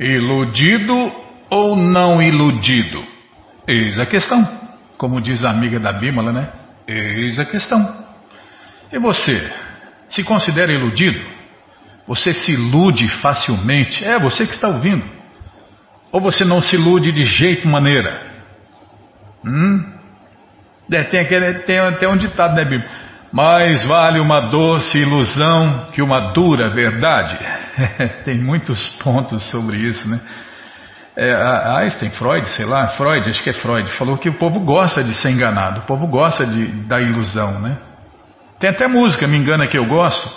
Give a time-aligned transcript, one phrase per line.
[0.00, 1.12] Iludido
[1.48, 3.00] ou não iludido?
[3.64, 4.42] Eis a questão.
[4.98, 6.52] Como diz a amiga da Bímola, né?
[6.88, 8.04] Eis a questão.
[8.92, 9.40] E você?
[10.08, 11.20] Se considera iludido?
[12.08, 14.04] Você se ilude facilmente?
[14.04, 15.08] É você que está ouvindo.
[16.10, 18.20] Ou você não se ilude de jeito maneira?
[19.44, 19.92] Hum?
[20.90, 22.90] É, tem, aquele, tem até um ditado, né, Bíblia?
[23.34, 27.36] Mais vale uma doce ilusão que uma dura verdade.
[28.24, 30.20] Tem muitos pontos sobre isso, né?
[31.16, 31.34] É,
[31.78, 35.14] Einstein, Freud, sei lá, Freud, acho que é Freud, falou que o povo gosta de
[35.14, 37.76] ser enganado, o povo gosta de, da ilusão, né?
[38.60, 40.30] Tem até música, me engana que eu gosto.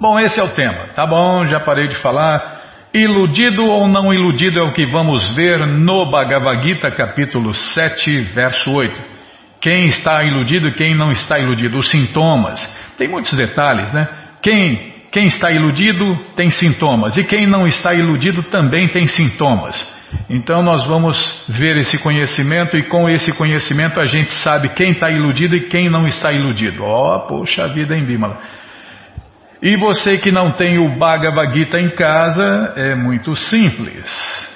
[0.00, 2.58] Bom, esse é o tema, tá bom, já parei de falar.
[2.92, 8.68] Iludido ou não iludido é o que vamos ver no Bhagavad Gita, capítulo 7, verso
[8.72, 9.17] 8.
[9.60, 12.60] Quem está iludido e quem não está iludido, os sintomas.
[12.96, 14.08] Tem muitos detalhes, né?
[14.40, 19.76] Quem, quem está iludido tem sintomas e quem não está iludido também tem sintomas.
[20.30, 25.10] Então nós vamos ver esse conhecimento e com esse conhecimento a gente sabe quem está
[25.10, 26.84] iludido e quem não está iludido.
[26.84, 28.40] Oh, poxa vida, hein, Bimala?
[29.60, 34.47] E você que não tem o Bhagavad Gita em casa, é muito simples.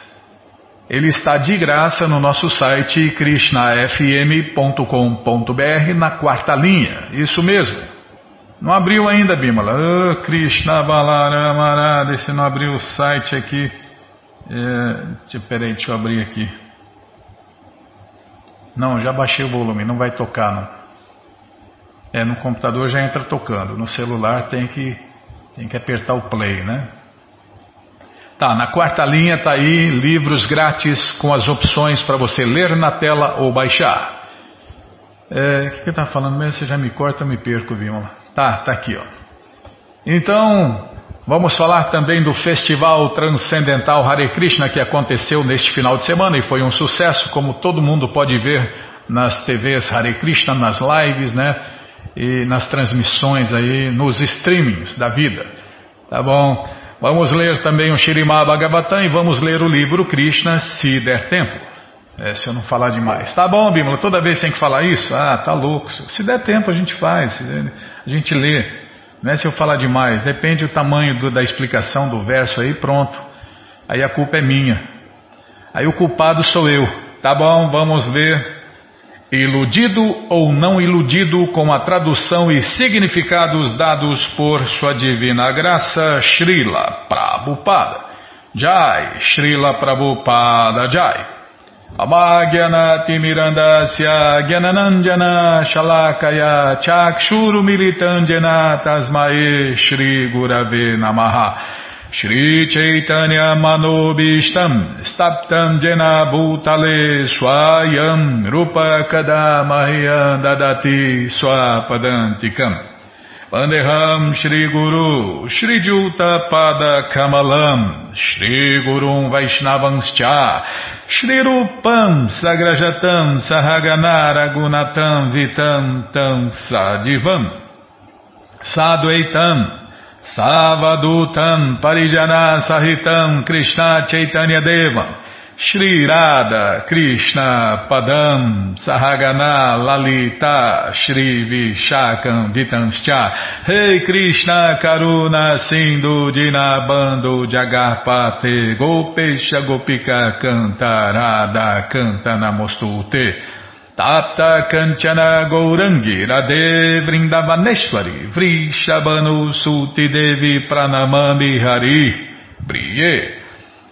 [0.93, 7.09] Ele está de graça no nosso site krishnafm.com.br na quarta linha.
[7.13, 7.79] Isso mesmo.
[8.61, 9.73] Não abriu ainda, Bimala.
[9.73, 13.73] Oh, Krishna Balaramarada, se não abriu o site aqui.
[14.51, 16.47] É, peraí, deixa eu abrir aqui.
[18.77, 20.69] Não, já baixei o volume, não vai tocar não.
[22.13, 24.95] É, no computador já entra tocando, no celular tem que,
[25.57, 26.87] tem que apertar o play, né?
[28.43, 32.99] Tá, na quarta linha tá aí livros grátis com as opções para você ler na
[32.99, 34.21] tela ou baixar.
[35.31, 36.55] É, o que, que eu falando mesmo?
[36.55, 37.95] Você já me corta, me perco, viu?
[38.35, 39.05] Tá, tá aqui, ó.
[40.05, 40.89] Então,
[41.25, 46.43] vamos falar também do Festival Transcendental Hare Krishna que aconteceu neste final de semana e
[46.43, 48.75] foi um sucesso, como todo mundo pode ver
[49.09, 51.61] nas TVs Hare Krishna, nas lives, né?
[52.17, 55.47] E nas transmissões aí, nos streamings da vida.
[56.11, 56.82] Tá bom?
[57.03, 61.53] Vamos ler também o Shirimá Bhagavatam e vamos ler o livro Krishna, se der tempo.
[62.21, 63.35] É, se eu não falar demais.
[63.35, 65.13] Tá bom, Bímola, toda vez tem que falar isso?
[65.13, 65.91] Ah, tá louco.
[65.91, 67.37] Se der tempo a gente faz,
[68.07, 68.83] a gente lê.
[69.21, 72.75] Não é se eu falar demais, depende do tamanho do, da explicação do verso aí,
[72.75, 73.21] pronto.
[73.89, 74.81] Aí a culpa é minha.
[75.75, 76.87] Aí o culpado sou eu.
[77.21, 78.62] Tá bom, vamos ler
[79.33, 87.07] Iludido ou não iludido com a tradução e significados dados por Sua Divina Graça, Srila
[87.09, 88.13] Prabhupada.
[88.55, 91.27] Jai, Srila Prabhupada Jai.
[91.99, 101.82] Amagyanati Mirandasya Gyananandjana Shalakaya Chakshuru Militandjana Tasmae Shri Gurave Namaha
[102.13, 112.93] Shri Chaitanya Manobishtam Staptam Jena Bhutale Swayam Rupa Kadamahyam Dadati Swapadantikam
[113.51, 125.33] Pandeham Shri Guru Shri Juta Pada Kamalam Shri Gurum Vaishnavanscha Shri Rupam Sagrajatam Sahaganara Gunatam
[125.33, 127.59] Vitam Tam Sadivam
[128.63, 129.82] Sadhuaitam
[130.23, 135.19] Savadutam Parijana Sahitam Krishna Chaitanya Deva.
[135.57, 143.67] Shri Radha Krishna Padam Sahagana Lalita Shri Vishakam Vitanscha.
[143.67, 153.62] Rei Krishna Karuna Sindhu Dinabando Jagarpate Gopesha Gopika Cantarada Canta Namostute
[153.97, 162.15] Tapta Kanchana Gourangi Radhe Vrindavaneshwari Vrishabhanu Suti Devi Pranamami Hari
[162.67, 163.41] Briye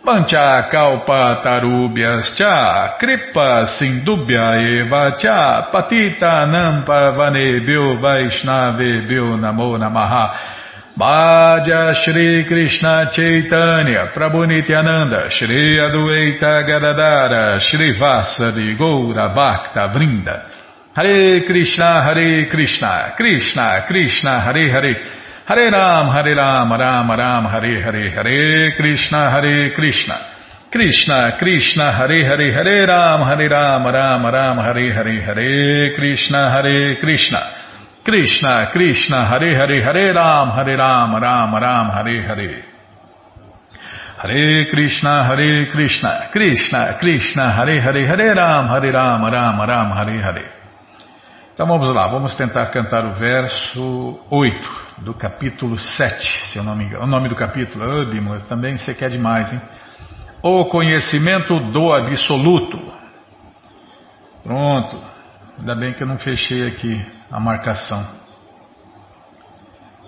[0.03, 10.59] Pancha Kalpa Tarubhyas Cha Kripa Sindubhya Eva Cha Patita Nampa Vanebhyo Vaishnavebhyo Namo Namaha
[10.99, 20.51] Bhaja Shri Krishna Chaitanya Prabhu Nityananda Shri Adueita Gadadara Shri Vasadi Goura Bhakta Vrinda.
[20.92, 24.95] Hare Krishna Hare Krishna Krishna Krishna Hare Hare.
[25.47, 30.19] Hare Ram Hare Ram Ram Ram Hare Hare Hare Krishna Hare Krishna.
[30.72, 36.97] Krishna Krishna Hare Hare Hare Ram Hare Ram Ram Ram Hare Hare Hare Krishna Hare
[36.98, 37.70] Krishna
[38.02, 42.64] Krishna, Krishna, Hare Hare, Hare Ram, Hare Ram, Ram Ram, Hare Hare.
[44.16, 50.22] Hare Krishna, Hare Krishna, Krishna, Krishna, Hare Hare, Hare Ram, Hare Ram, Ram Ram, Hare
[50.22, 50.44] Hare.
[51.52, 56.74] Então vamos lá, vamos tentar cantar o verso 8 do capítulo 7, se eu não
[56.74, 57.04] me engano.
[57.04, 59.60] O nome do capítulo, oh, também você quer demais, hein?
[60.42, 62.80] O conhecimento do absoluto.
[64.42, 64.98] Pronto.
[65.58, 68.06] Ainda bem que eu não fechei aqui a marcação.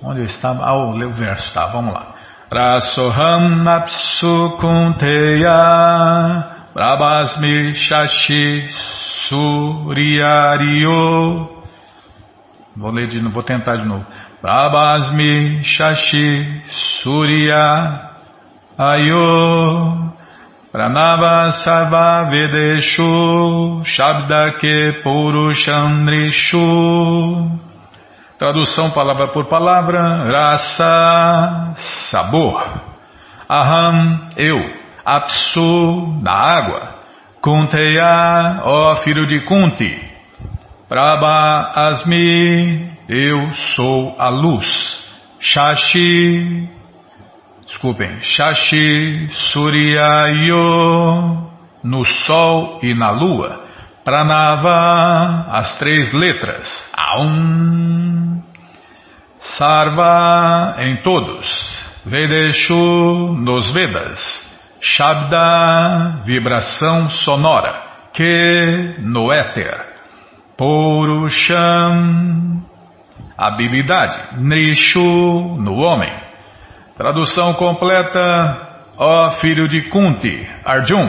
[0.02, 0.64] Onde eu estava?
[0.64, 2.14] Ah, o verso, tá, vamos lá.
[2.52, 5.56] Rasoham apsu kunteya
[6.74, 8.68] Brabhasmi shashi
[9.28, 10.82] suryario
[12.76, 14.04] Vou ler de novo, vou tentar de novo.
[14.40, 16.62] Prabhasmi Shashi
[17.02, 18.10] Surya
[20.72, 26.58] Pranava Sarva Vedeshu Shabdake Purushandrishu
[28.38, 31.74] Tradução palavra por palavra Rasa
[32.10, 32.80] Sabor.
[33.50, 36.94] Aham Eu Apsu da água.
[37.42, 40.10] Kunteya Ó filho de Kunti.
[40.88, 44.66] Prabha Asmi, eu sou a luz.
[45.38, 46.68] Shashi,
[47.72, 50.60] desculpem, Shashi Suryayo,
[51.82, 53.62] no sol e na lua.
[54.04, 56.68] Pranava, as três letras.
[56.94, 58.42] Aum.
[59.56, 61.46] Sarva, em todos.
[62.04, 64.20] Vedeshu, nos Vedas.
[64.80, 67.74] Shabda, vibração sonora.
[68.12, 69.80] Que, no éter.
[70.58, 72.62] Purusham,
[73.38, 76.31] habilidade, Nishu, no homem.
[76.96, 78.20] Tradução completa,
[78.98, 81.08] ó filho de Kunti, Arjun,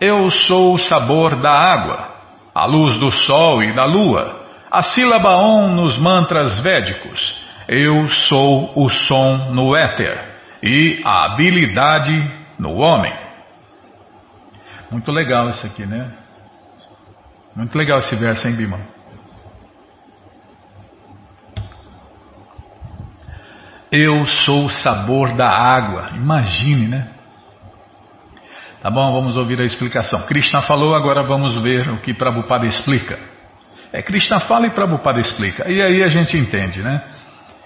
[0.00, 2.14] eu sou o sabor da água,
[2.54, 8.72] a luz do sol e da lua, a sílaba Om nos mantras védicos, eu sou
[8.76, 10.28] o som no éter
[10.62, 12.12] e a habilidade
[12.58, 13.12] no homem.
[14.90, 16.12] Muito legal isso aqui, né?
[17.56, 18.97] Muito legal esse verso, hein, Bima?
[23.90, 26.10] Eu sou o sabor da água.
[26.16, 27.08] Imagine, né?
[28.82, 30.26] Tá bom, vamos ouvir a explicação.
[30.26, 33.18] Krishna falou, agora vamos ver o que Prabhupada explica.
[33.92, 35.70] É, Krishna fala e Prabhupada explica.
[35.70, 37.02] E aí a gente entende, né?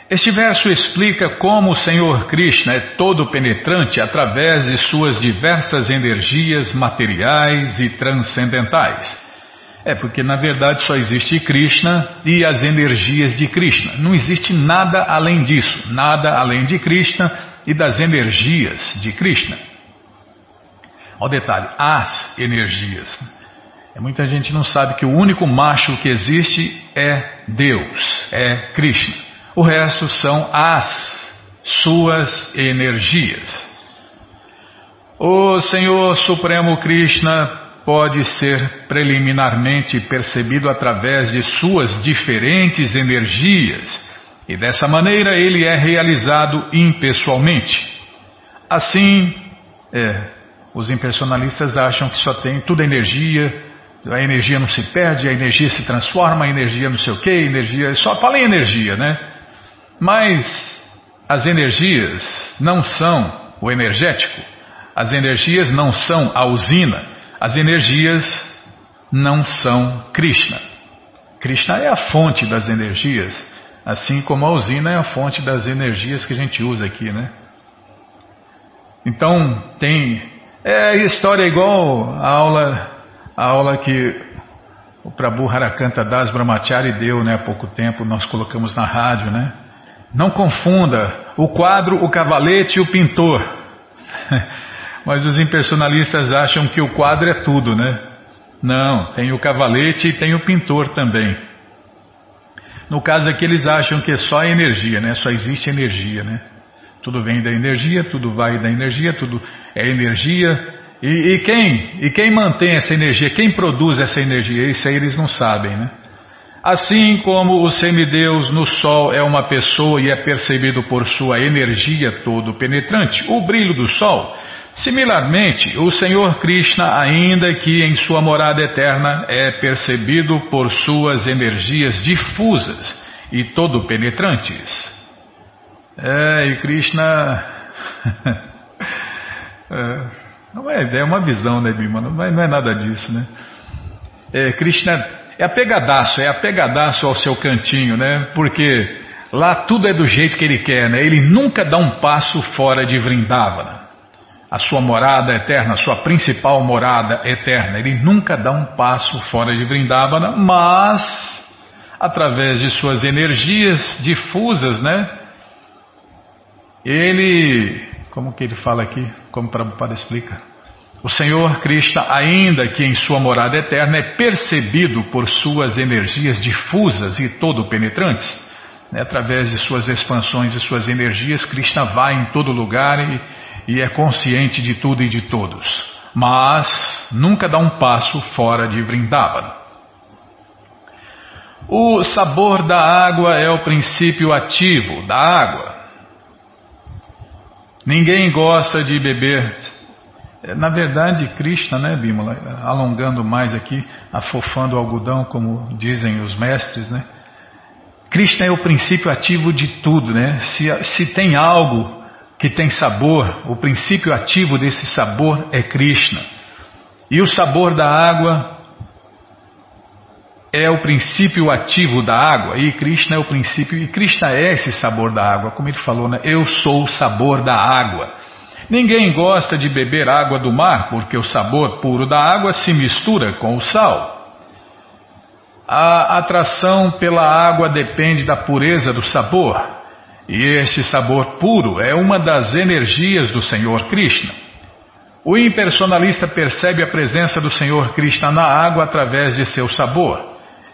[0.08, 6.72] Este verso explica como o Senhor Krishna é todo penetrante através de suas diversas energias
[6.72, 9.21] materiais e transcendentais.
[9.84, 13.94] É porque na verdade só existe Krishna e as energias de Krishna.
[13.98, 17.30] Não existe nada além disso, nada além de Krishna
[17.66, 19.58] e das energias de Krishna.
[21.18, 23.18] Olha o detalhe, as energias.
[23.94, 29.14] É, muita gente não sabe que o único macho que existe é Deus, é Krishna.
[29.54, 31.30] O resto são as
[31.62, 33.70] suas energias.
[35.18, 44.10] O Senhor Supremo Krishna pode ser preliminarmente percebido através de suas diferentes energias,
[44.48, 47.92] e dessa maneira ele é realizado impessoalmente.
[48.68, 49.34] Assim,
[49.92, 50.30] é,
[50.74, 53.52] os impersonalistas acham que só tem tudo energia,
[54.10, 57.30] a energia não se perde, a energia se transforma, a energia não sei o que,
[57.30, 57.94] energia.
[57.94, 59.16] Só fala em energia, né?
[60.00, 60.82] Mas
[61.28, 64.40] as energias não são o energético,
[64.96, 67.11] as energias não são a usina,
[67.42, 68.24] as energias
[69.10, 70.60] não são Krishna.
[71.40, 73.34] Krishna é a fonte das energias,
[73.84, 77.32] assim como a usina é a fonte das energias que a gente usa aqui, né?
[79.04, 80.22] Então tem
[80.62, 82.90] é história igual a aula
[83.36, 84.24] a aula que
[85.02, 89.52] o Prabhu Harakanta Das Brahmachari deu, né, há pouco tempo, nós colocamos na rádio, né?
[90.14, 93.42] Não confunda o quadro, o cavalete e o pintor.
[95.04, 98.12] Mas os impersonalistas acham que o quadro é tudo, né?
[98.62, 101.36] Não, tem o cavalete e tem o pintor também.
[102.88, 105.14] No caso aqui eles acham que é só energia, né?
[105.14, 106.40] Só existe energia, né?
[107.02, 109.42] Tudo vem da energia, tudo vai da energia, tudo
[109.74, 110.80] é energia.
[111.02, 111.98] E, e quem?
[112.00, 113.30] E quem mantém essa energia?
[113.30, 114.68] Quem produz essa energia?
[114.68, 115.90] Isso aí eles não sabem, né?
[116.62, 122.22] Assim como o semideus no Sol é uma pessoa e é percebido por sua energia
[122.22, 124.36] todo penetrante, o brilho do Sol
[124.74, 132.02] Similarmente, o Senhor Krishna, ainda que em sua morada eterna, é percebido por suas energias
[132.02, 134.92] difusas e todo penetrantes.
[135.98, 137.44] É, e Krishna.
[139.70, 140.00] é,
[140.54, 142.00] não é ideia, é uma visão, né, Bima?
[142.00, 143.26] Não é, não é nada disso, né?
[144.32, 144.92] É, Krishna
[145.38, 148.30] é apegadaço, é apegadaço ao seu cantinho, né?
[148.34, 149.00] Porque
[149.30, 151.00] lá tudo é do jeito que ele quer, né?
[151.00, 153.81] Ele nunca dá um passo fora de Vrindavana
[154.52, 157.78] a sua morada eterna, a sua principal morada eterna.
[157.78, 161.02] Ele nunca dá um passo fora de Vrindavana, mas
[161.98, 165.08] através de suas energias difusas, né?
[166.84, 170.36] Ele, como que ele fala aqui, como Prabhupada explica?
[171.02, 177.18] O Senhor Krishna, ainda que em sua morada eterna, é percebido por suas energias difusas
[177.18, 178.28] e todo penetrantes.
[178.92, 179.00] Né?
[179.00, 183.18] Através de suas expansões e suas energias, Krishna vai em todo lugar e,
[183.66, 185.92] e é consciente de tudo e de todos.
[186.14, 189.52] Mas nunca dá um passo fora de Vrindavan.
[191.68, 195.74] O sabor da água é o princípio ativo da água.
[197.86, 199.56] Ninguém gosta de beber.
[200.56, 206.90] Na verdade, Krishna, né, Bimala, alongando mais aqui, afofando o algodão, como dizem os mestres,
[206.90, 207.04] né?
[208.10, 210.40] Krishna é o princípio ativo de tudo, né?
[210.40, 212.01] Se, se tem algo
[212.42, 216.20] que tem sabor, o princípio ativo desse sabor é Krishna.
[217.08, 218.58] E o sabor da água
[220.52, 224.72] é o princípio ativo da água e Krishna é o princípio, e Krishna é esse
[224.72, 226.18] sabor da água, como ele falou, né?
[226.24, 228.12] Eu sou o sabor da água.
[228.68, 233.34] Ninguém gosta de beber água do mar porque o sabor puro da água se mistura
[233.34, 234.34] com o sal.
[235.68, 239.71] A atração pela água depende da pureza do sabor,
[240.34, 244.32] e este sabor puro é uma das energias do Senhor Krishna.
[245.22, 250.18] O impersonalista percebe a presença do Senhor Krishna na água através de seu sabor.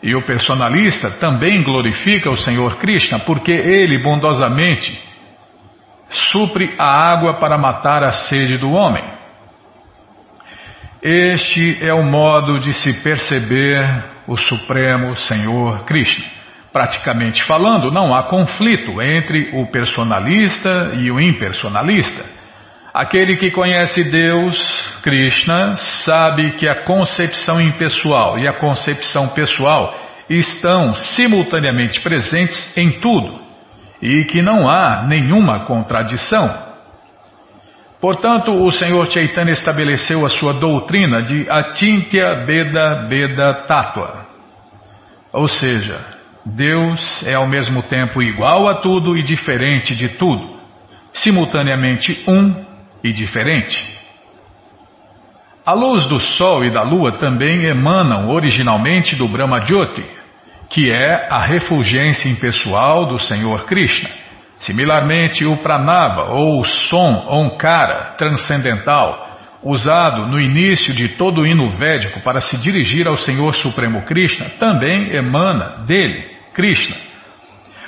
[0.01, 4.97] E o personalista também glorifica o Senhor Krishna porque ele bondosamente
[6.09, 9.03] supre a água para matar a sede do homem.
[11.03, 16.38] Este é o modo de se perceber o Supremo Senhor Krishna.
[16.79, 22.25] Praticamente falando, não há conflito entre o personalista e o impersonalista.
[22.95, 24.57] Aquele que conhece Deus,
[25.03, 29.93] Krishna, sabe que a concepção impessoal e a concepção pessoal
[30.31, 33.41] estão simultaneamente presentes em tudo
[34.01, 36.49] e que não há nenhuma contradição.
[38.01, 44.29] Portanto, o Senhor Chaitanya estabeleceu a sua doutrina de Atintya Beda Beda Tattva.
[45.33, 50.59] Ou seja, Deus é ao mesmo tempo igual a tudo e diferente de tudo,
[51.13, 52.65] simultaneamente um
[53.03, 53.99] e diferente.
[55.65, 60.03] A luz do Sol e da Lua também emanam originalmente do Brahma Jyoti,
[60.71, 64.09] que é a refulgência impessoal do Senhor Krishna.
[64.61, 69.28] Similarmente, o Pranava, ou som Onkara transcendental,
[69.63, 74.51] usado no início de todo o hino védico para se dirigir ao Senhor Supremo Krishna,
[74.59, 76.25] também emana dele,
[76.55, 76.97] Krishna.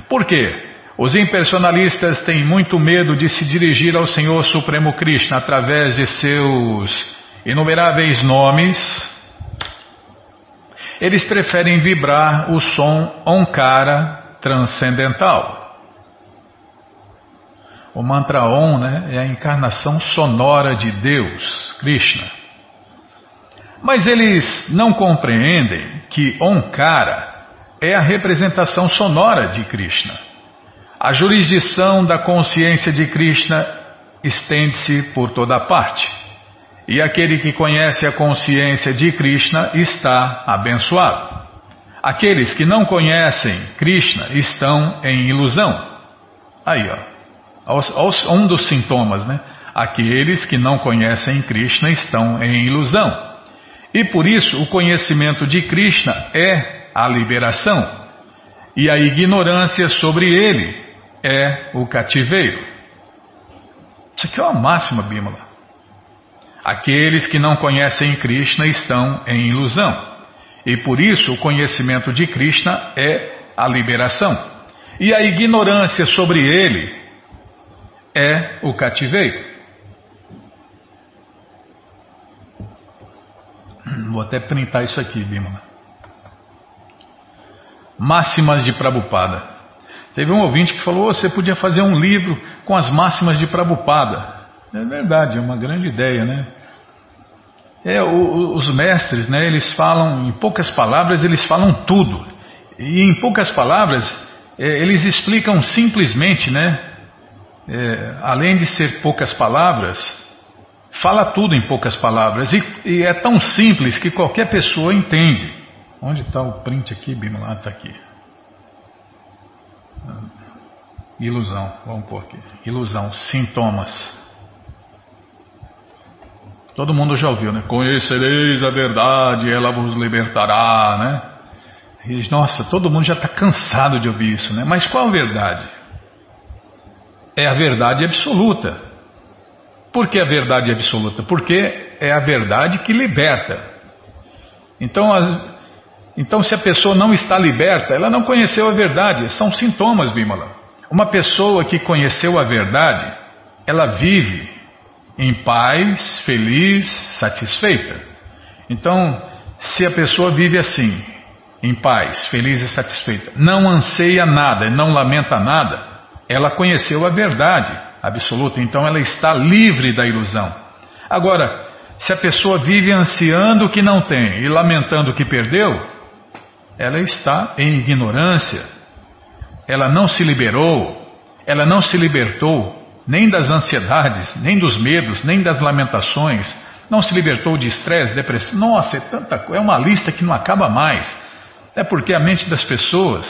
[0.08, 0.68] Por quê?
[0.98, 7.06] Os impersonalistas têm muito medo de se dirigir ao Senhor Supremo Krishna através de seus
[7.46, 8.76] inumeráveis nomes.
[11.00, 15.59] Eles preferem vibrar o som Onkara transcendental.
[17.94, 22.30] O mantra Om né, é a encarnação sonora de Deus, Krishna.
[23.82, 27.30] Mas eles não compreendem que Onkara
[27.80, 30.14] é a representação sonora de Krishna.
[31.00, 33.66] A jurisdição da consciência de Krishna
[34.22, 36.06] estende-se por toda parte.
[36.86, 41.40] E aquele que conhece a consciência de Krishna está abençoado.
[42.02, 45.72] Aqueles que não conhecem Krishna estão em ilusão.
[46.66, 47.09] Aí, ó,
[48.28, 49.40] um dos sintomas, né?
[49.74, 53.30] Aqueles que não conhecem Krishna estão em ilusão.
[53.94, 58.00] E por isso o conhecimento de Krishna é a liberação.
[58.76, 60.74] E a ignorância sobre ele
[61.22, 62.66] é o cativeiro.
[64.16, 65.38] Isso aqui é uma máxima, Bímola.
[66.64, 70.10] Aqueles que não conhecem Krishna estão em ilusão.
[70.66, 74.36] E por isso o conhecimento de Krishna é a liberação.
[74.98, 76.99] E a ignorância sobre ele
[78.14, 79.50] é o cativeiro.
[84.10, 85.62] Vou até printar isso aqui, Bímola.
[87.98, 89.42] Máximas de Prabhupada.
[90.14, 93.46] Teve um ouvinte que falou: oh, você podia fazer um livro com as máximas de
[93.46, 94.40] Prabhupada.
[94.74, 96.46] É verdade, é uma grande ideia, né?
[97.84, 102.26] É, o, os mestres, né, eles falam, em poucas palavras, eles falam tudo.
[102.78, 104.04] E em poucas palavras,
[104.58, 106.89] é, eles explicam simplesmente, né?
[107.72, 109.96] É, além de ser poucas palavras,
[111.00, 112.52] fala tudo em poucas palavras.
[112.52, 115.48] E, e é tão simples que qualquer pessoa entende.
[116.02, 117.54] Onde está o print aqui, Bimala?
[117.54, 117.94] Está aqui.
[121.20, 122.38] Ilusão, vamos pôr aqui.
[122.66, 124.18] Ilusão, sintomas.
[126.74, 127.62] Todo mundo já ouviu, né?
[127.68, 131.22] Conhecereis a verdade, ela vos libertará, né?
[132.06, 134.64] E, nossa, todo mundo já está cansado de ouvir isso, né?
[134.64, 135.79] Mas qual a verdade?
[137.40, 138.80] É a verdade absoluta.
[139.92, 141.22] Por que a verdade absoluta?
[141.22, 143.60] Porque é a verdade que liberta.
[144.80, 145.26] Então, as,
[146.16, 149.32] então, se a pessoa não está liberta, ela não conheceu a verdade.
[149.32, 150.54] São sintomas, Bimala.
[150.90, 153.06] Uma pessoa que conheceu a verdade,
[153.66, 154.48] ela vive
[155.18, 156.86] em paz, feliz,
[157.18, 158.00] satisfeita.
[158.68, 159.22] Então,
[159.58, 161.04] se a pessoa vive assim,
[161.62, 165.89] em paz, feliz e satisfeita, não anseia nada, não lamenta nada,
[166.30, 170.54] ela conheceu a verdade absoluta, então ela está livre da ilusão.
[171.10, 171.68] Agora,
[171.98, 175.68] se a pessoa vive ansiando o que não tem e lamentando o que perdeu,
[176.78, 178.62] ela está em ignorância.
[179.66, 181.04] Ela não se liberou,
[181.44, 186.46] ela não se libertou nem das ansiedades, nem dos medos, nem das lamentações,
[186.88, 188.56] não se libertou de estresse, depressão.
[188.56, 191.10] Nossa, é tanta é uma lista que não acaba mais.
[191.74, 193.26] É porque a mente das pessoas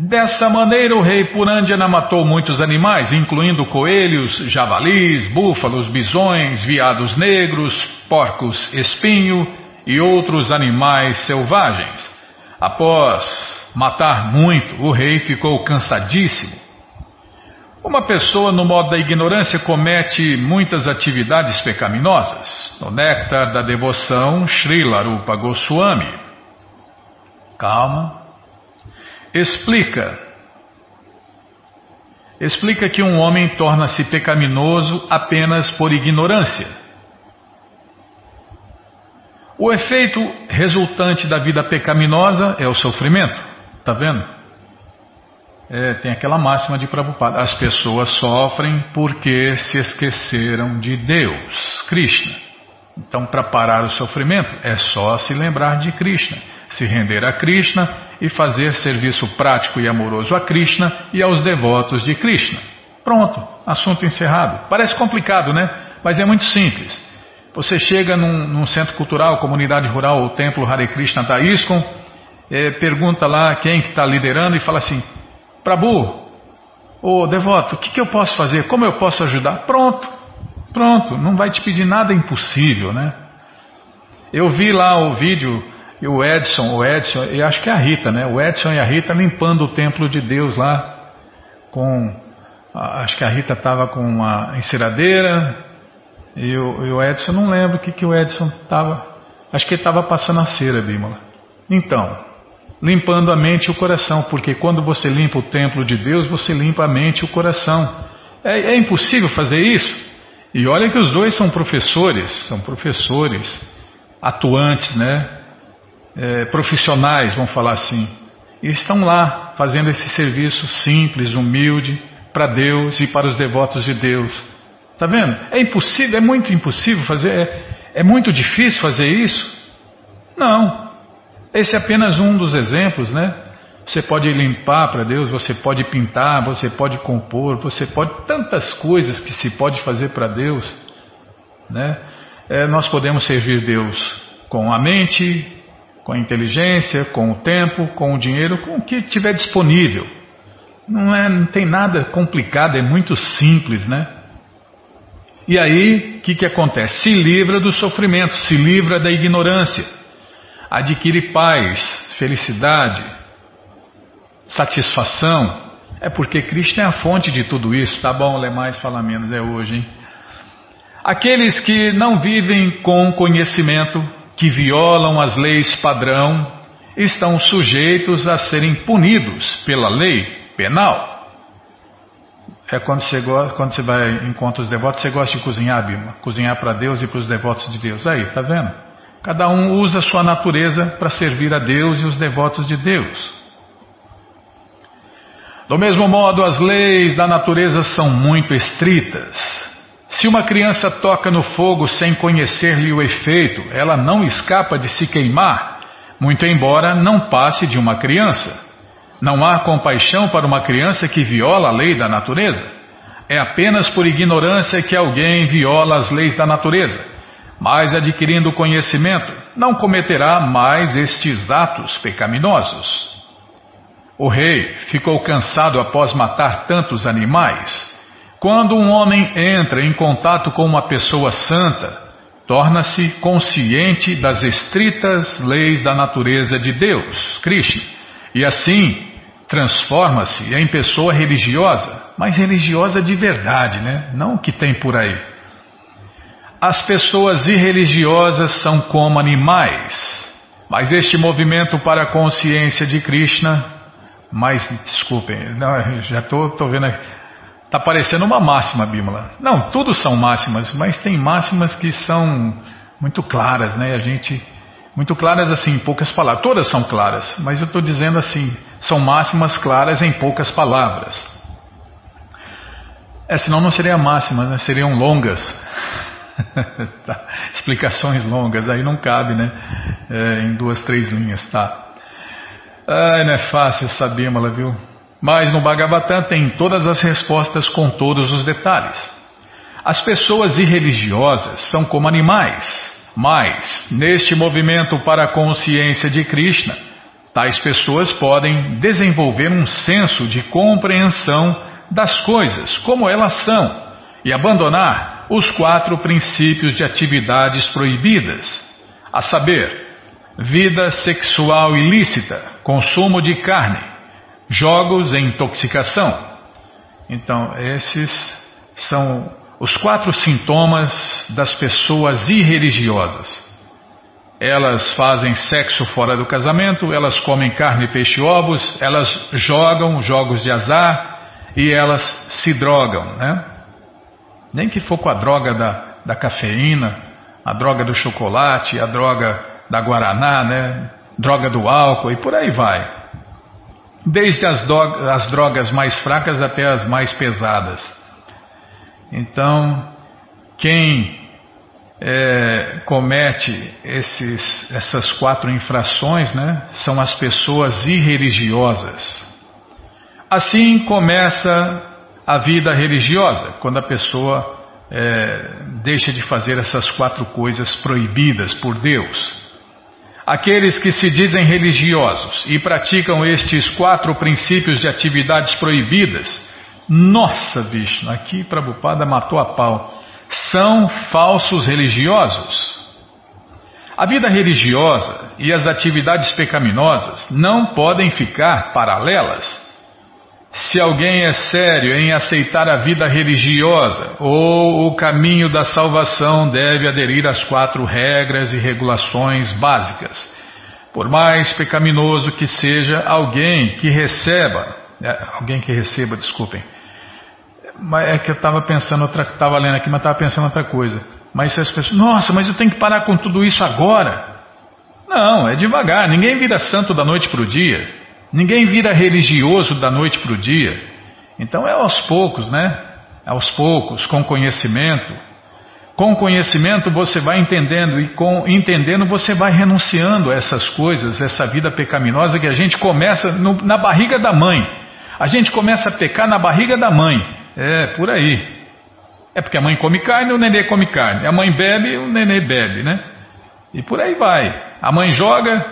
[0.00, 7.74] Dessa maneira, o rei Purandjana matou muitos animais, incluindo coelhos, javalis, búfalos, bisões, viados negros,
[8.08, 9.44] porcos espinho
[9.84, 12.08] e outros animais selvagens.
[12.60, 13.24] Após
[13.74, 16.56] matar muito, o rei ficou cansadíssimo.
[17.82, 22.78] Uma pessoa, no modo da ignorância, comete muitas atividades pecaminosas.
[22.80, 26.14] No néctar da devoção, Srila Rupa Goswami.
[27.58, 28.27] Calma
[29.34, 30.18] explica.
[32.40, 36.66] Explica que um homem torna-se pecaminoso apenas por ignorância.
[39.58, 43.40] O efeito resultante da vida pecaminosa é o sofrimento.
[43.80, 44.24] Está vendo?
[45.68, 47.40] É, tem aquela máxima de Prabhupada.
[47.40, 52.36] As pessoas sofrem porque se esqueceram de Deus, Krishna.
[52.96, 56.38] Então, para parar o sofrimento, é só se lembrar de Krishna,
[56.68, 57.88] se render a Krishna
[58.20, 62.58] e fazer serviço prático e amoroso a Krishna e aos devotos de Krishna.
[63.04, 64.68] Pronto, assunto encerrado.
[64.68, 65.68] Parece complicado, né?
[66.04, 67.08] Mas é muito simples.
[67.54, 71.82] Você chega num, num centro cultural, comunidade rural ou templo Hare Krishna da ISKCON,
[72.50, 75.02] é, pergunta lá quem que está liderando e fala assim:
[75.64, 76.28] Prabhu,
[77.02, 78.66] ô devoto, o que, que eu posso fazer?
[78.68, 79.66] Como eu posso ajudar?
[79.66, 80.08] Pronto,
[80.72, 83.12] pronto, não vai te pedir nada impossível, né?
[84.32, 85.62] Eu vi lá o vídeo
[86.00, 88.26] e o Edson, o Edson, e acho que é a Rita, né?
[88.26, 91.12] O Edson e a Rita limpando o templo de Deus lá
[91.70, 92.28] com.
[92.74, 95.64] Acho que a Rita estava com uma enceradeira
[96.36, 99.04] e o, e o, Edson, não lembro o que, que o Edson estava.
[99.52, 101.18] Acho que ele estava passando a cera, Bímola.
[101.68, 102.16] Então,
[102.80, 106.52] limpando a mente e o coração, porque quando você limpa o templo de Deus, você
[106.52, 108.04] limpa a mente e o coração.
[108.44, 110.08] É, é impossível fazer isso?
[110.54, 113.60] E olha que os dois são professores, são professores
[114.22, 115.37] atuantes, né?
[116.16, 118.08] É, profissionais, vamos falar assim,
[118.62, 122.00] estão lá fazendo esse serviço simples, humilde,
[122.32, 124.32] para Deus e para os devotos de Deus.
[124.92, 125.36] Está vendo?
[125.52, 129.58] É impossível, é muito impossível fazer, é, é muito difícil fazer isso.
[130.36, 130.88] Não.
[131.54, 133.34] Esse é apenas um dos exemplos, né?
[133.84, 139.18] Você pode limpar para Deus, você pode pintar, você pode compor, você pode tantas coisas
[139.18, 140.76] que se pode fazer para Deus,
[141.70, 141.98] né?
[142.50, 143.98] É, nós podemos servir Deus
[144.48, 145.57] com a mente,
[146.08, 150.06] com a inteligência, com o tempo, com o dinheiro, com o que tiver disponível.
[150.88, 154.08] Não é, não tem nada complicado, é muito simples, né?
[155.46, 157.02] E aí, o que, que acontece?
[157.02, 159.84] Se livra do sofrimento, se livra da ignorância,
[160.70, 161.78] adquire paz,
[162.18, 163.04] felicidade,
[164.46, 165.72] satisfação.
[166.00, 168.00] É porque Cristo é a fonte de tudo isso.
[168.00, 169.86] Tá bom, ler mais, fala menos, é hoje, hein?
[171.04, 174.02] Aqueles que não vivem com conhecimento,
[174.38, 176.50] que violam as leis padrão,
[176.96, 180.24] estão sujeitos a serem punidos pela lei
[180.56, 181.18] penal.
[182.70, 186.12] É quando você, gosta, quando você vai encontrar os devotos, você gosta de cozinhar, Bima?
[186.20, 188.06] Cozinhar para Deus e para os devotos de Deus.
[188.06, 188.70] Aí, tá vendo?
[189.22, 193.38] Cada um usa sua natureza para servir a Deus e os devotos de Deus.
[195.68, 199.67] Do mesmo modo, as leis da natureza são muito estritas.
[200.08, 205.06] Se uma criança toca no fogo sem conhecer-lhe o efeito, ela não escapa de se
[205.06, 205.80] queimar,
[206.18, 208.66] muito embora não passe de uma criança.
[209.20, 212.64] Não há compaixão para uma criança que viola a lei da natureza.
[213.28, 216.98] É apenas por ignorância que alguém viola as leis da natureza.
[217.60, 223.08] Mas adquirindo conhecimento, não cometerá mais estes atos pecaminosos.
[224.16, 227.97] O rei ficou cansado após matar tantos animais.
[228.40, 232.08] Quando um homem entra em contato com uma pessoa santa,
[232.46, 237.82] torna-se consciente das estritas leis da natureza de Deus, Krishna,
[238.34, 239.06] e assim
[239.48, 244.10] transforma-se em pessoa religiosa, mas religiosa de verdade, né?
[244.14, 245.18] Não o que tem por aí.
[246.60, 249.94] As pessoas irreligiosas são como animais,
[250.70, 253.64] mas este movimento para a consciência de Krishna,
[254.30, 256.86] mas desculpem, não, já estou vendo,
[257.68, 259.32] está parecendo uma máxima, Bímola.
[259.38, 262.56] Não, tudo são máximas, mas tem máximas que são
[262.98, 263.94] muito claras, né?
[263.94, 264.42] A gente
[264.96, 266.42] muito claras assim, em poucas palavras.
[266.42, 271.24] Todas são claras, mas eu estou dizendo assim, são máximas claras em poucas palavras.
[273.28, 274.58] É, senão não seria máximas, né?
[274.58, 275.40] seriam longas.
[277.06, 277.20] tá.
[277.52, 279.52] Explicações longas, aí não cabe, né?
[280.10, 281.92] É, em duas, três linhas, tá?
[282.88, 284.74] Ai, não é fácil essa bímola, viu?
[285.20, 288.96] Mas no Bhagavatam tem todas as respostas com todos os detalhes.
[289.84, 296.78] As pessoas irreligiosas são como animais mas, neste movimento para a consciência de Krishna,
[297.34, 303.88] tais pessoas podem desenvolver um senso de compreensão das coisas como elas são
[304.24, 308.48] e abandonar os quatro princípios de atividades proibidas,
[309.12, 309.88] a saber,
[310.38, 313.80] vida sexual ilícita, consumo de carne,
[314.48, 316.28] jogos e intoxicação.
[317.08, 318.10] Então, esses
[318.74, 319.30] são
[319.60, 320.92] os quatro sintomas
[321.30, 323.48] das pessoas irreligiosas.
[324.40, 330.42] Elas fazem sexo fora do casamento, elas comem carne, peixe e ovos, elas jogam jogos
[330.44, 331.18] de azar
[331.56, 332.02] e elas
[332.42, 333.44] se drogam, né?
[334.54, 336.96] Nem que for com a droga da, da cafeína,
[337.44, 340.90] a droga do chocolate, a droga da guaraná, né?
[341.18, 342.97] Droga do álcool e por aí vai.
[344.06, 347.80] Desde as, as drogas mais fracas até as mais pesadas.
[349.12, 349.92] Então,
[350.56, 351.18] quem
[352.00, 359.26] é, comete esses, essas quatro infrações né, são as pessoas irreligiosas.
[360.30, 361.82] Assim começa
[362.26, 364.58] a vida religiosa, quando a pessoa
[364.90, 369.47] é, deixa de fazer essas quatro coisas proibidas por Deus.
[370.32, 376.48] Aqueles que se dizem religiosos e praticam estes quatro princípios de atividades proibidas
[376.88, 380.02] nossa, Vishnu, aqui Prabhupada matou a pau.
[380.50, 382.78] São falsos religiosos.
[383.94, 389.67] A vida religiosa e as atividades pecaminosas não podem ficar paralelas.
[390.52, 396.88] Se alguém é sério em aceitar a vida religiosa ou o caminho da salvação, deve
[396.88, 400.36] aderir às quatro regras e regulações básicas.
[400.92, 406.62] Por mais pecaminoso que seja alguém que receba, é, alguém que receba, desculpem,
[408.06, 411.00] é que eu estava pensando outra, estava lendo aqui, mas estava pensando outra coisa.
[411.32, 414.38] Mas se as pessoas, nossa, mas eu tenho que parar com tudo isso agora?
[415.08, 416.08] Não, é devagar.
[416.08, 417.88] Ninguém vira santo da noite para o dia.
[418.32, 420.80] Ninguém vira religioso da noite para o dia.
[421.38, 422.84] Então é aos poucos, né?
[423.26, 425.14] Aos poucos, com conhecimento.
[425.96, 431.46] Com conhecimento você vai entendendo e com entendendo você vai renunciando a essas coisas, essa
[431.46, 434.64] vida pecaminosa que a gente começa no, na barriga da mãe.
[435.18, 437.18] A gente começa a pecar na barriga da mãe.
[437.56, 438.58] É, por aí.
[439.34, 441.26] É porque a mãe come carne, o nenê come carne.
[441.26, 443.02] A mãe bebe, o nenê bebe, né?
[443.74, 444.62] E por aí vai.
[444.80, 445.64] A mãe joga,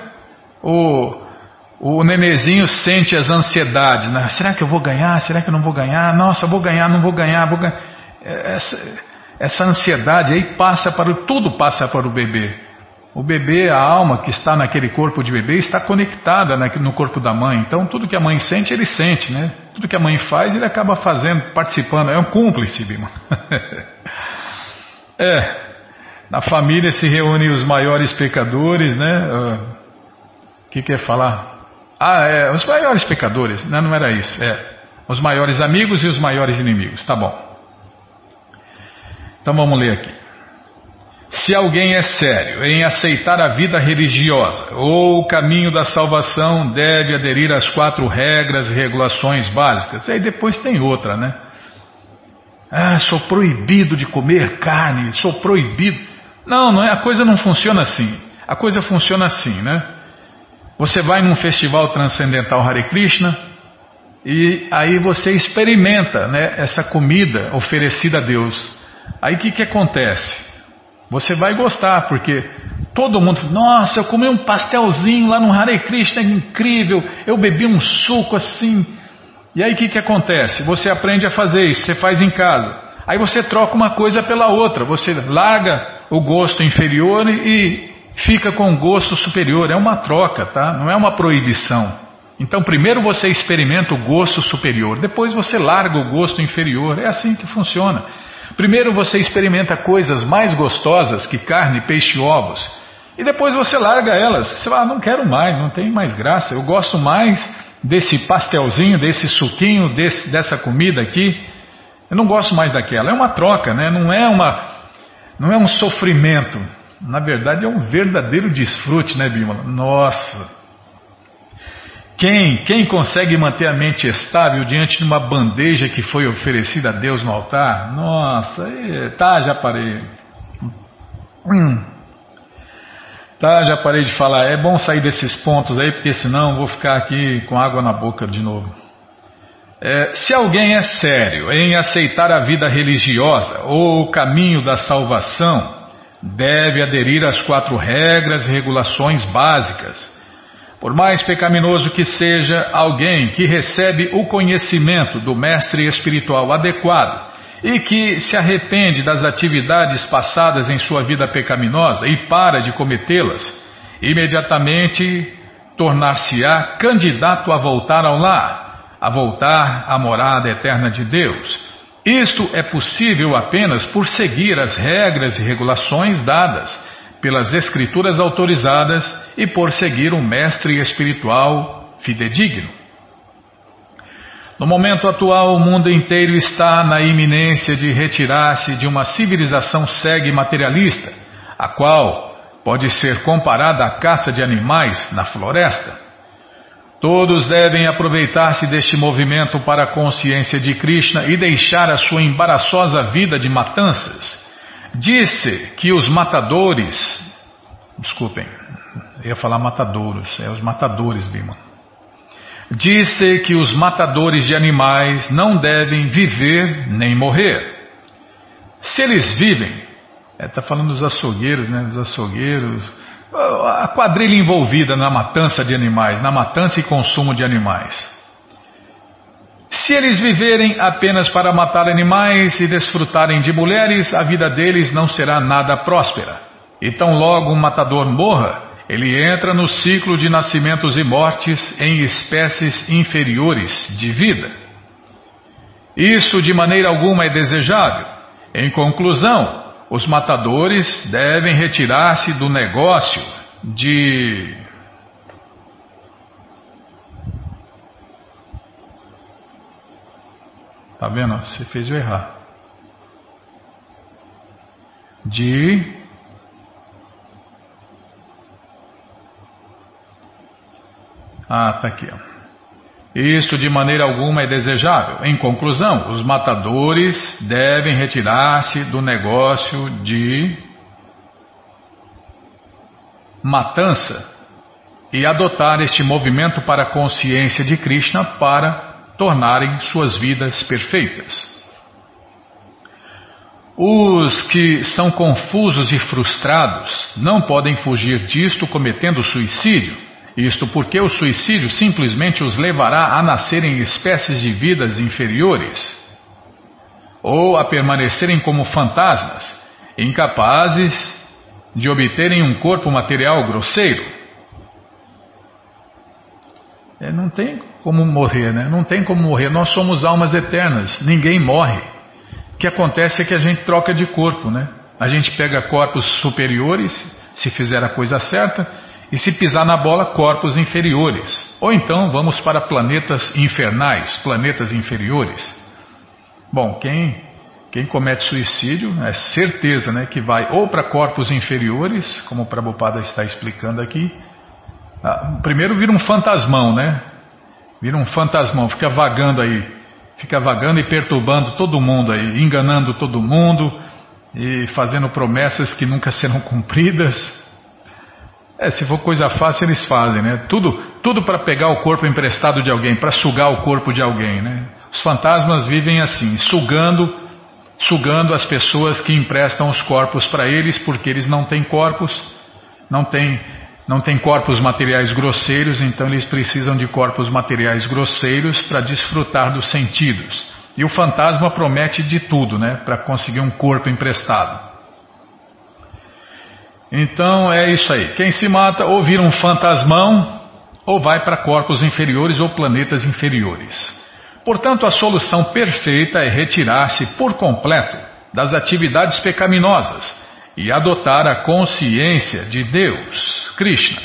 [0.62, 1.26] o,
[1.79, 4.11] o nenezinho sente as ansiedades.
[4.12, 4.29] Né?
[4.29, 5.21] Será que eu vou ganhar?
[5.21, 6.15] Será que eu não vou ganhar?
[6.15, 7.79] Nossa, vou ganhar, não vou ganhar, vou ganhar.
[8.25, 8.99] É, essa,
[9.39, 12.67] essa ansiedade aí passa para o, tudo passa para o bebê.
[13.15, 17.33] O bebê, a alma que está naquele corpo de bebê, está conectada no corpo da
[17.33, 17.61] mãe.
[17.61, 19.53] Então, tudo que a mãe sente, ele sente, né?
[19.75, 22.11] Tudo que a mãe faz, ele acaba fazendo, participando.
[22.11, 23.11] É um cúmplice, Bima.
[25.19, 25.67] é.
[26.31, 29.29] Na família se reúnem os maiores pecadores, né?
[29.33, 29.77] O uh,
[30.71, 31.56] que quer falar?
[31.99, 33.65] Ah, é, os maiores pecadores.
[33.67, 34.43] Não, não era isso.
[34.43, 34.77] É.
[35.09, 37.05] Os maiores amigos e os maiores inimigos.
[37.05, 37.47] Tá bom.
[39.41, 40.15] Então vamos ler aqui.
[41.31, 47.15] Se alguém é sério em aceitar a vida religiosa ou o caminho da salvação, deve
[47.15, 50.09] aderir às quatro regras e regulações básicas.
[50.09, 51.35] Aí depois tem outra, né?
[52.71, 55.99] Ah, sou proibido de comer carne, sou proibido.
[56.47, 58.21] Não, não é, a coisa não funciona assim.
[58.47, 59.96] A coisa funciona assim, né?
[60.79, 63.37] Você vai num festival transcendental Hare Krishna
[64.25, 68.55] e aí você experimenta né, essa comida oferecida a Deus.
[69.23, 70.45] Aí o que, que acontece?
[71.11, 72.43] Você vai gostar, porque
[72.93, 77.67] todo mundo nossa, eu comi um pastelzinho lá no Hare Krishna, é incrível, eu bebi
[77.67, 78.85] um suco assim.
[79.55, 80.62] E aí o que, que acontece?
[80.65, 82.85] Você aprende a fazer isso, você faz em casa.
[83.07, 88.77] Aí você troca uma coisa pela outra, você larga o gosto inferior e fica com
[88.77, 89.71] gosto superior.
[89.71, 90.73] É uma troca, tá?
[90.73, 92.07] Não é uma proibição.
[92.39, 96.99] Então primeiro você experimenta o gosto superior, depois você larga o gosto inferior.
[96.99, 98.05] É assim que funciona.
[98.57, 102.61] Primeiro você experimenta coisas mais gostosas que carne, peixe e ovos.
[103.19, 104.49] E depois você larga elas.
[104.49, 106.55] Você fala, ah, não quero mais, não tem mais graça.
[106.55, 107.43] Eu gosto mais
[107.83, 111.35] desse pastelzinho, desse suquinho, desse, dessa comida aqui.
[112.11, 113.11] Eu não gosto mais daquela.
[113.11, 113.91] É uma troca, né?
[113.91, 114.75] Não é uma,
[115.39, 116.59] não é um sofrimento.
[117.01, 119.65] Na verdade é um verdadeiro desfrute, né, Bímola?
[119.65, 120.57] Nossa,
[122.17, 126.93] quem, quem consegue manter a mente estável diante de uma bandeja que foi oferecida a
[126.93, 127.95] Deus no altar?
[127.95, 128.67] Nossa,
[129.19, 130.03] tá, já parei.
[131.45, 131.85] Hum.
[133.39, 134.47] Tá, já parei de falar.
[134.47, 138.27] É bom sair desses pontos aí, porque senão vou ficar aqui com água na boca
[138.27, 138.75] de novo.
[139.79, 145.76] É, se alguém é sério em aceitar a vida religiosa ou o caminho da salvação,
[146.35, 150.17] deve aderir às quatro regras e regulações básicas
[150.81, 157.35] por mais pecaminoso que seja alguém que recebe o conhecimento do mestre espiritual adequado
[157.65, 163.43] e que se arrepende das atividades passadas em sua vida pecaminosa e para de cometê-las,
[164.03, 165.35] imediatamente
[165.77, 171.66] tornar-se-á candidato a voltar ao lar, a voltar à morada eterna de Deus.
[172.07, 176.71] Isto é possível apenas por seguir as regras e regulações dadas
[177.21, 179.05] pelas escrituras autorizadas
[179.37, 182.71] e por seguir um mestre espiritual fidedigno.
[184.57, 190.31] No momento atual, o mundo inteiro está na iminência de retirar-se de uma civilização segue
[190.31, 191.12] materialista,
[191.59, 196.06] a qual pode ser comparada à caça de animais na floresta.
[197.01, 203.09] Todos devem aproveitar-se deste movimento para a consciência de Krishna e deixar a sua embaraçosa
[203.09, 204.47] vida de matanças
[204.99, 206.97] Disse que os matadores,
[207.99, 208.47] desculpem,
[209.25, 211.57] ia falar matadouros, é os matadores, Bima.
[212.71, 217.91] Disse que os matadores de animais não devem viver nem morrer.
[218.81, 219.83] Se eles vivem,
[220.33, 222.91] está é, tá falando dos açougueiros, né, dos açougueiros,
[223.33, 228.17] a quadrilha envolvida na matança de animais, na matança e consumo de animais.
[229.69, 235.09] Se eles viverem apenas para matar animais e desfrutarem de mulheres, a vida deles não
[235.09, 236.41] será nada próspera.
[236.81, 242.05] E tão logo um matador morra, ele entra no ciclo de nascimentos e mortes em
[242.05, 244.51] espécies inferiores de vida.
[245.97, 248.07] Isso de maneira alguma é desejável.
[248.55, 253.22] Em conclusão, os matadores devem retirar-se do negócio
[253.62, 254.66] de
[260.99, 261.37] Tá vendo?
[261.45, 262.37] Você fez eu errar.
[265.26, 265.95] De
[271.49, 272.09] Ah, tá aqui.
[272.11, 272.36] Ó.
[273.19, 275.25] Isto de maneira alguma é desejável.
[275.25, 277.17] Em conclusão, os matadores
[277.49, 280.55] devem retirar-se do negócio de
[283.43, 284.37] matança
[285.11, 291.33] e adotar este movimento para a consciência de Krishna para tornarem suas vidas perfeitas.
[293.79, 300.06] Os que são confusos e frustrados não podem fugir disto cometendo suicídio.
[300.37, 306.07] Isto porque o suicídio simplesmente os levará a nascer em espécies de vidas inferiores
[307.22, 309.59] ou a permanecerem como fantasmas,
[309.97, 310.93] incapazes
[311.74, 314.05] de obterem um corpo material grosseiro.
[317.01, 318.68] É, não tem como morrer, né?
[318.70, 319.51] Não tem como morrer.
[319.51, 321.01] Nós somos almas eternas.
[321.03, 321.80] Ninguém morre.
[322.55, 324.68] O que acontece é que a gente troca de corpo, né?
[324.99, 326.93] A gente pega corpos superiores,
[327.34, 328.66] se fizer a coisa certa,
[329.11, 331.57] e se pisar na bola, corpos inferiores.
[331.61, 335.43] Ou então vamos para planetas infernais, planetas inferiores.
[336.53, 337.23] Bom, quem,
[337.71, 343.01] quem comete suicídio é certeza né, que vai ou para corpos inferiores, como o Prabhupada
[343.01, 344.11] está explicando aqui.
[345.03, 347.01] Ah, primeiro vira um fantasmão, né?
[347.81, 349.77] Vira um fantasmão, fica vagando aí
[350.19, 353.81] fica vagando e perturbando todo mundo aí, enganando todo mundo
[354.35, 357.45] e fazendo promessas que nunca serão cumpridas.
[358.59, 360.47] É, se for coisa fácil eles fazem, né?
[360.49, 364.41] Tudo, tudo para pegar o corpo emprestado de alguém, para sugar o corpo de alguém,
[364.41, 364.67] né?
[364.91, 367.15] Os fantasmas vivem assim, sugando,
[367.79, 372.23] sugando as pessoas que emprestam os corpos para eles, porque eles não têm corpos,
[372.91, 373.39] não têm
[373.87, 379.71] não tem corpos materiais grosseiros, então eles precisam de corpos materiais grosseiros para desfrutar dos
[379.71, 380.45] sentidos.
[380.77, 384.66] E o fantasma promete de tudo, né, para conseguir um corpo emprestado.
[386.97, 388.14] Então é isso aí.
[388.14, 390.40] Quem se mata ou vira um fantasmão
[390.86, 393.74] ou vai para corpos inferiores ou planetas inferiores.
[394.44, 397.99] Portanto, a solução perfeita é retirar-se por completo
[398.32, 400.26] das atividades pecaminosas
[400.57, 403.51] e adotar a consciência de Deus.
[403.57, 404.01] Krishna.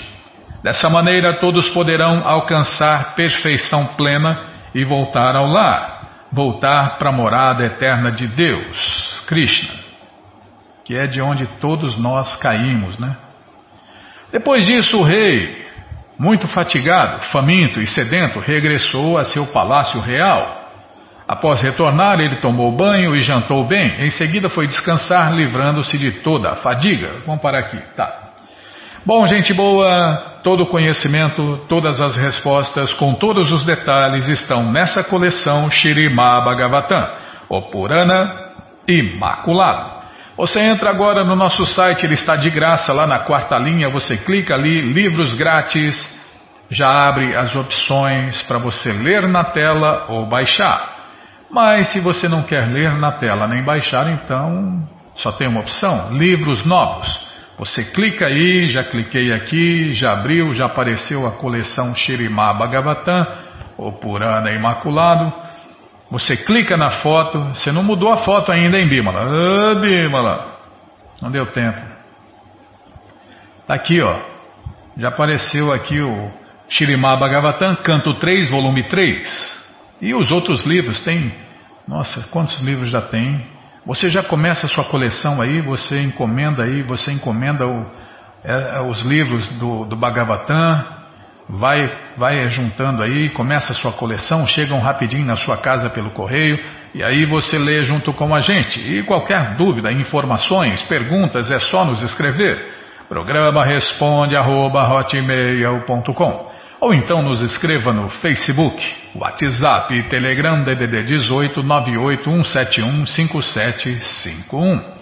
[0.64, 7.66] Dessa maneira, todos poderão alcançar perfeição plena e voltar ao lar, voltar para a morada
[7.66, 9.81] eterna de Deus, Krishna,
[10.92, 13.16] que é de onde todos nós caímos, né?
[14.30, 15.66] Depois disso, o rei,
[16.20, 20.70] muito fatigado, faminto e sedento, regressou a seu palácio real.
[21.26, 24.04] Após retornar, ele tomou banho e jantou bem.
[24.04, 27.22] Em seguida, foi descansar, livrando-se de toda a fadiga.
[27.26, 28.34] Vamos parar aqui, tá?
[29.06, 35.06] Bom, gente boa, todo o conhecimento, todas as respostas, com todos os detalhes, estão nessa
[35.06, 37.08] coleção Shirima Bhagavatam,
[37.48, 38.52] o Purana
[38.86, 40.01] Imaculado.
[40.42, 44.18] Você entra agora no nosso site, ele está de graça lá na quarta linha, você
[44.18, 45.96] clica ali, livros grátis,
[46.68, 50.96] já abre as opções para você ler na tela ou baixar.
[51.52, 54.82] Mas se você não quer ler na tela nem baixar, então
[55.14, 57.08] só tem uma opção: livros novos.
[57.60, 63.28] Você clica aí, já cliquei aqui, já abriu, já apareceu a coleção Shirimá Bhagavatam,
[63.78, 65.41] o Purana Imaculado.
[66.12, 69.22] Você clica na foto, você não mudou a foto ainda, hein, Bimala?
[69.22, 70.60] Ah, Bimala,
[71.22, 71.80] não deu tempo.
[73.66, 74.20] Tá aqui, ó.
[74.98, 76.30] Já apareceu aqui o
[76.68, 79.62] Shirimá Bhagavatam, canto 3, volume 3.
[80.02, 81.34] E os outros livros, tem.
[81.88, 83.48] Nossa, quantos livros já tem?
[83.86, 87.86] Você já começa a sua coleção aí, você encomenda aí, você encomenda o,
[88.44, 91.01] é, é, os livros do, do Bhagavatam,
[91.52, 96.58] vai, vai juntando aí, começa a sua coleção, chegam rapidinho na sua casa pelo correio,
[96.96, 98.80] e aí você lê junto com a gente.
[98.80, 102.80] E qualquer dúvida, informações, perguntas, é só nos escrever.
[103.10, 104.88] Programa responde arroba,
[106.80, 108.82] ou então nos escreva no Facebook,
[109.14, 111.62] WhatsApp e Telegram DDD 18
[113.06, 115.02] 5751.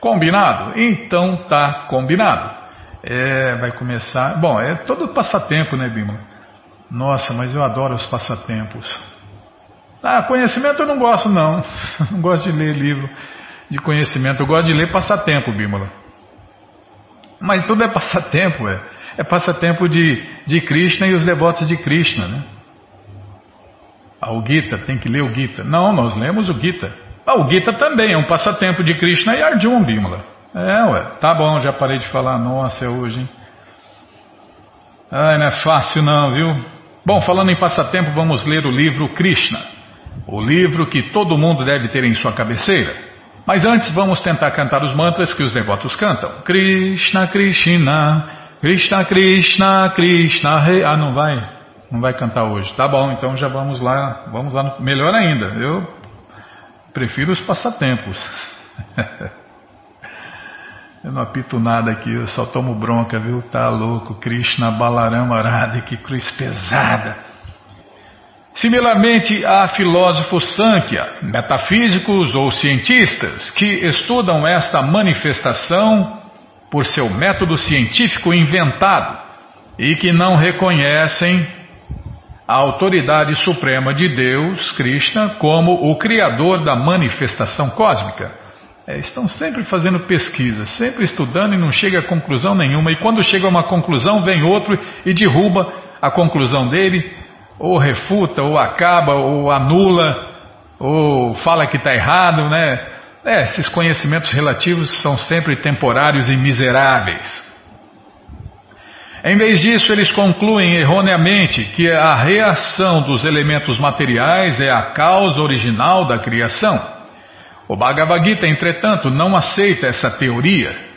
[0.00, 0.80] Combinado?
[0.80, 2.59] Então tá combinado.
[3.02, 4.40] É, vai começar.
[4.40, 6.18] Bom, é todo passatempo, né, Bima?
[6.90, 8.86] Nossa, mas eu adoro os passatempos.
[10.02, 11.62] Ah, conhecimento eu não gosto, não.
[12.10, 13.08] Não gosto de ler livro
[13.68, 14.42] de conhecimento.
[14.42, 15.90] Eu gosto de ler passatempo, Bímola.
[17.40, 18.80] Mas tudo é passatempo, é
[19.20, 22.42] é passatempo de, de Krishna e os devotos de Krishna, né?
[24.18, 25.64] Ah, o Gita, tem que ler o Gita.
[25.64, 26.90] Não, nós lemos o Gita.
[27.26, 30.24] Ah, o Gita também é um passatempo de Krishna e Arjuna, Bimala.
[30.54, 32.38] É, ué, tá bom, já parei de falar.
[32.38, 33.28] Nossa, é hoje, hein?
[35.10, 36.56] Ai, não é fácil não, viu?
[37.04, 39.60] Bom, falando em passatempo, vamos ler o livro Krishna.
[40.26, 42.94] O livro que todo mundo deve ter em sua cabeceira.
[43.46, 46.42] Mas antes, vamos tentar cantar os mantras que os devotos cantam.
[46.42, 48.28] Krishna, Krishna,
[48.60, 50.56] Krishna, Krishna, Krishna.
[50.86, 51.60] Ah, não vai?
[51.90, 52.72] Não vai cantar hoje.
[52.74, 54.26] Tá bom, então já vamos lá.
[54.30, 54.62] Vamos lá.
[54.62, 54.80] No...
[54.80, 55.46] Melhor ainda.
[55.46, 55.88] Eu
[56.92, 58.18] prefiro os passatempos.
[61.02, 63.40] eu não apito nada aqui, eu só tomo bronca, viu?
[63.50, 64.14] Tá louco.
[64.16, 67.16] Krishna Balarama Arada, que cruz pesada.
[68.52, 76.20] Similarmente a filósofos Sankhya, metafísicos ou cientistas que estudam esta manifestação
[76.70, 79.18] por seu método científico inventado
[79.78, 81.46] e que não reconhecem
[82.46, 88.49] a autoridade suprema de Deus, Krishna, como o criador da manifestação cósmica.
[88.90, 92.90] É, estão sempre fazendo pesquisa, sempre estudando e não chega a conclusão nenhuma.
[92.90, 94.76] E quando chega a uma conclusão, vem outro
[95.06, 95.72] e derruba
[96.02, 97.08] a conclusão dele
[97.56, 100.16] ou refuta, ou acaba, ou anula,
[100.76, 102.84] ou fala que está errado, né?
[103.24, 107.48] É, esses conhecimentos relativos são sempre temporários e miseráveis.
[109.22, 115.40] Em vez disso, eles concluem erroneamente que a reação dos elementos materiais é a causa
[115.40, 116.99] original da criação.
[117.70, 120.90] O Bhagavad Gita, entretanto, não aceita essa teoria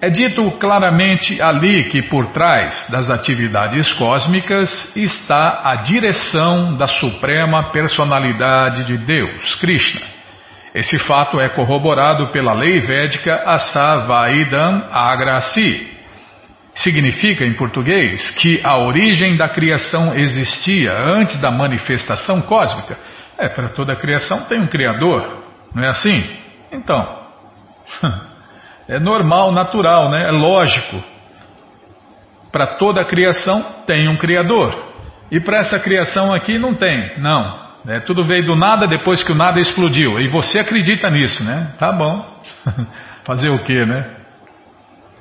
[0.00, 7.72] é dito claramente ali que por trás das atividades cósmicas está a direção da Suprema
[7.72, 10.06] Personalidade de Deus, Krishna.
[10.72, 15.96] Esse fato é corroborado pela lei védica Asavaidam Agrasi.
[16.74, 22.96] Significa, em português, que a origem da criação existia antes da manifestação cósmica.
[23.36, 26.24] É, para toda criação tem um Criador, não é assim?
[26.72, 27.18] Então.
[28.90, 30.28] É normal, natural, né?
[30.28, 31.04] é lógico.
[32.50, 34.82] Para toda a criação tem um Criador.
[35.30, 37.68] E para essa criação aqui não tem, não.
[37.86, 40.18] É, tudo veio do nada depois que o nada explodiu.
[40.18, 41.74] E você acredita nisso, né?
[41.78, 42.42] Tá bom.
[43.24, 44.16] Fazer o que, né?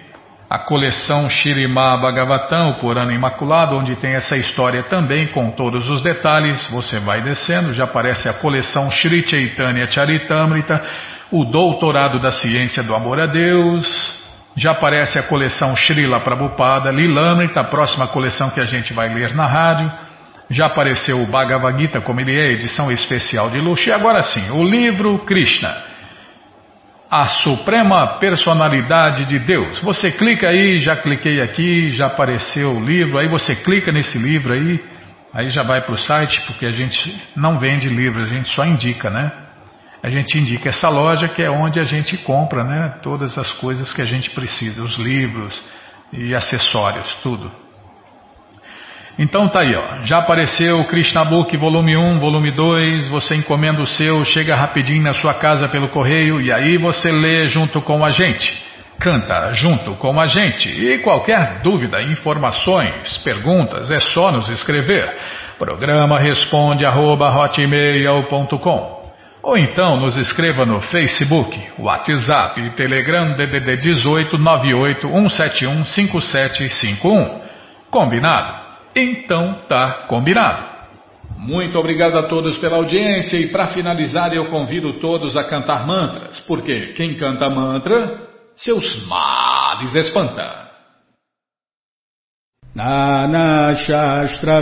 [0.50, 6.02] a coleção Shirimá Bhagavatam, o Purana Imaculado, onde tem essa história também com todos os
[6.02, 6.68] detalhes.
[6.72, 10.82] Você vai descendo, já aparece a coleção Shri Chaitanya Charitamrita,
[11.32, 14.18] o Doutorado da Ciência do Amor a Deus.
[14.56, 19.36] Já aparece a coleção Srila Prabhupada, Lilamrita, a próxima coleção que a gente vai ler
[19.36, 19.92] na rádio.
[20.50, 23.88] Já apareceu o Bhagavad Gita, como ele é, edição especial de luxo.
[23.88, 25.99] E agora sim, o livro Krishna
[27.10, 29.80] a suprema personalidade de Deus.
[29.80, 34.54] Você clica aí, já cliquei aqui, já apareceu o livro, aí você clica nesse livro
[34.54, 34.80] aí,
[35.34, 38.64] aí já vai para o site, porque a gente não vende livros, a gente só
[38.64, 39.32] indica, né?
[40.04, 43.00] A gente indica essa loja que é onde a gente compra, né?
[43.02, 45.60] Todas as coisas que a gente precisa, os livros
[46.14, 47.52] e acessórios, tudo.
[49.20, 50.02] Então tá aí, ó.
[50.04, 55.04] Já apareceu o Krishna Book volume 1, volume 2, você encomenda o seu, chega rapidinho
[55.04, 58.58] na sua casa pelo correio e aí você lê junto com a gente.
[58.98, 60.70] Canta junto com a gente.
[60.70, 65.14] E qualquer dúvida, informações, perguntas, é só nos escrever.
[65.58, 67.30] Programa responde arroba,
[69.44, 77.42] ou então nos escreva no Facebook, WhatsApp e Telegram DDD 18 98 171 5751.
[77.90, 78.59] Combinado?
[79.00, 80.68] Então tá combinado.
[81.38, 86.42] Muito obrigado a todos pela audiência e para finalizar eu convido todos a cantar mantras,
[86.42, 90.68] porque quem canta mantra, seus males espanta.
[92.76, 94.62] Nana Shastra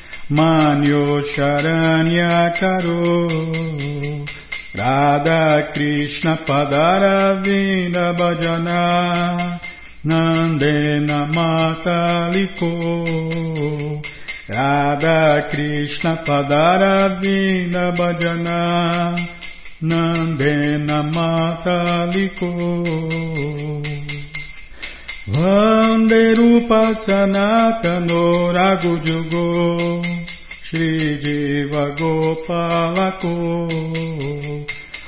[0.31, 3.27] Manyo Sharanya Karo
[4.73, 9.59] Radha Krishna Padara Vinda Bhajana.
[10.05, 12.71] Nandena Mataliko
[14.47, 19.19] Radha Krishna Padara Vinda Bhajana.
[19.83, 22.51] Nandena Mataliko
[25.27, 30.01] Vanderupa Sanatano Ragujugo
[30.63, 33.69] Shri Jiva Gopalako.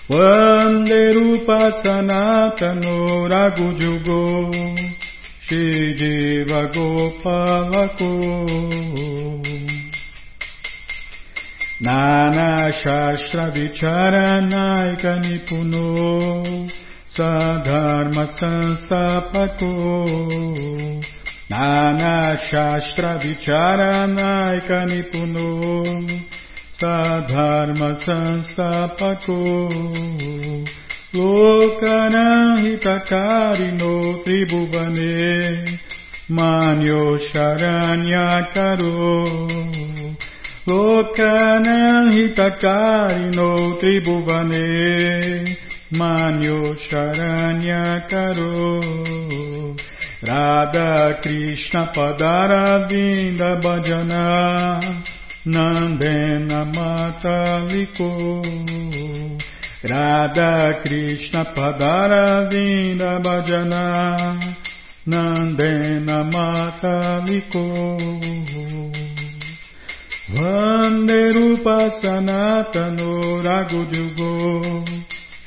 [0.08, 4.54] Vanderupa Sanatano Ragujugo
[5.42, 8.14] Shri Jiva Gopalako.
[11.82, 16.83] Nana Shastra Vicharanaika Nipuno
[17.16, 19.74] Sadharma Sanstapako
[21.48, 22.16] Nana
[22.50, 25.48] Shastra Vicharanaika Nipuno
[26.80, 29.40] Sadharma Sanstapako
[31.14, 33.94] Lokanahitakarino
[34.26, 35.14] Tribhuvane
[36.30, 38.98] Manyo Sharanyakaro
[40.66, 43.50] Lokanahitakarino
[43.80, 44.66] Tribhuvane
[45.94, 48.82] Manyo Sharanya Karo
[50.28, 54.82] Radha Krishna Padara Vinda Bhajana
[55.46, 58.10] Nandena Mataliko
[59.84, 63.86] Radha Krishna Padara Vinda Bhajana
[65.06, 67.66] Nandena Mataliko
[70.34, 75.13] Vanderupa Sanatano Ragujugo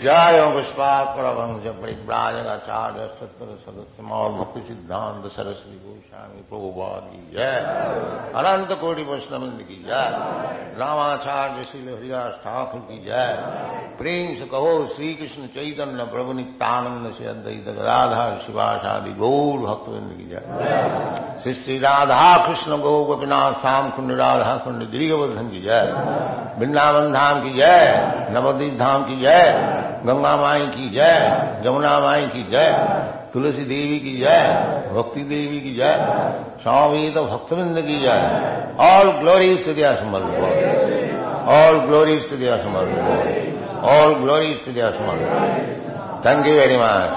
[0.00, 7.56] जय पुष्पाकुरवंश परिव्राजकाचार्य सत्तर सदस्य मौल भक्ति सिद्धांत सरस्वती गोस्वामी प्रभुपाद की जय
[8.36, 10.10] अनंत कोटि वैष्णविंद की जय
[10.76, 13.32] रामाचार्य श्री हरिदास ठाकुर की जय
[13.98, 20.28] प्रेम से कहो श्री कृष्ण चैतन्य प्रभु नित्यानंद से अद्वैत राधा शिवाशादि गौर भक्तविंद की
[20.28, 25.92] जय श्री श्री राधा कृष्ण गौ गोपीनाथ श्याम कुंड राधा कुंड गिरिवर्धन की जय
[26.58, 31.13] वृंदावन धाम की जय नवदीप धाम की जय गंगा माई की जय
[31.65, 32.69] जमुना माई की जय,
[33.33, 34.39] तुलसी देवी की जय,
[34.95, 35.93] भक्ति देवी की जय
[36.63, 38.19] स्वामी तो भक्तविंद की जय।
[38.79, 39.91] ऑल ग्लोरी टू दिया
[41.51, 42.55] ऑल ग्लोरी टू दिया
[43.91, 44.89] ऑल ग्लोरी टू दिया
[46.25, 47.11] थैंक यू वेरी मच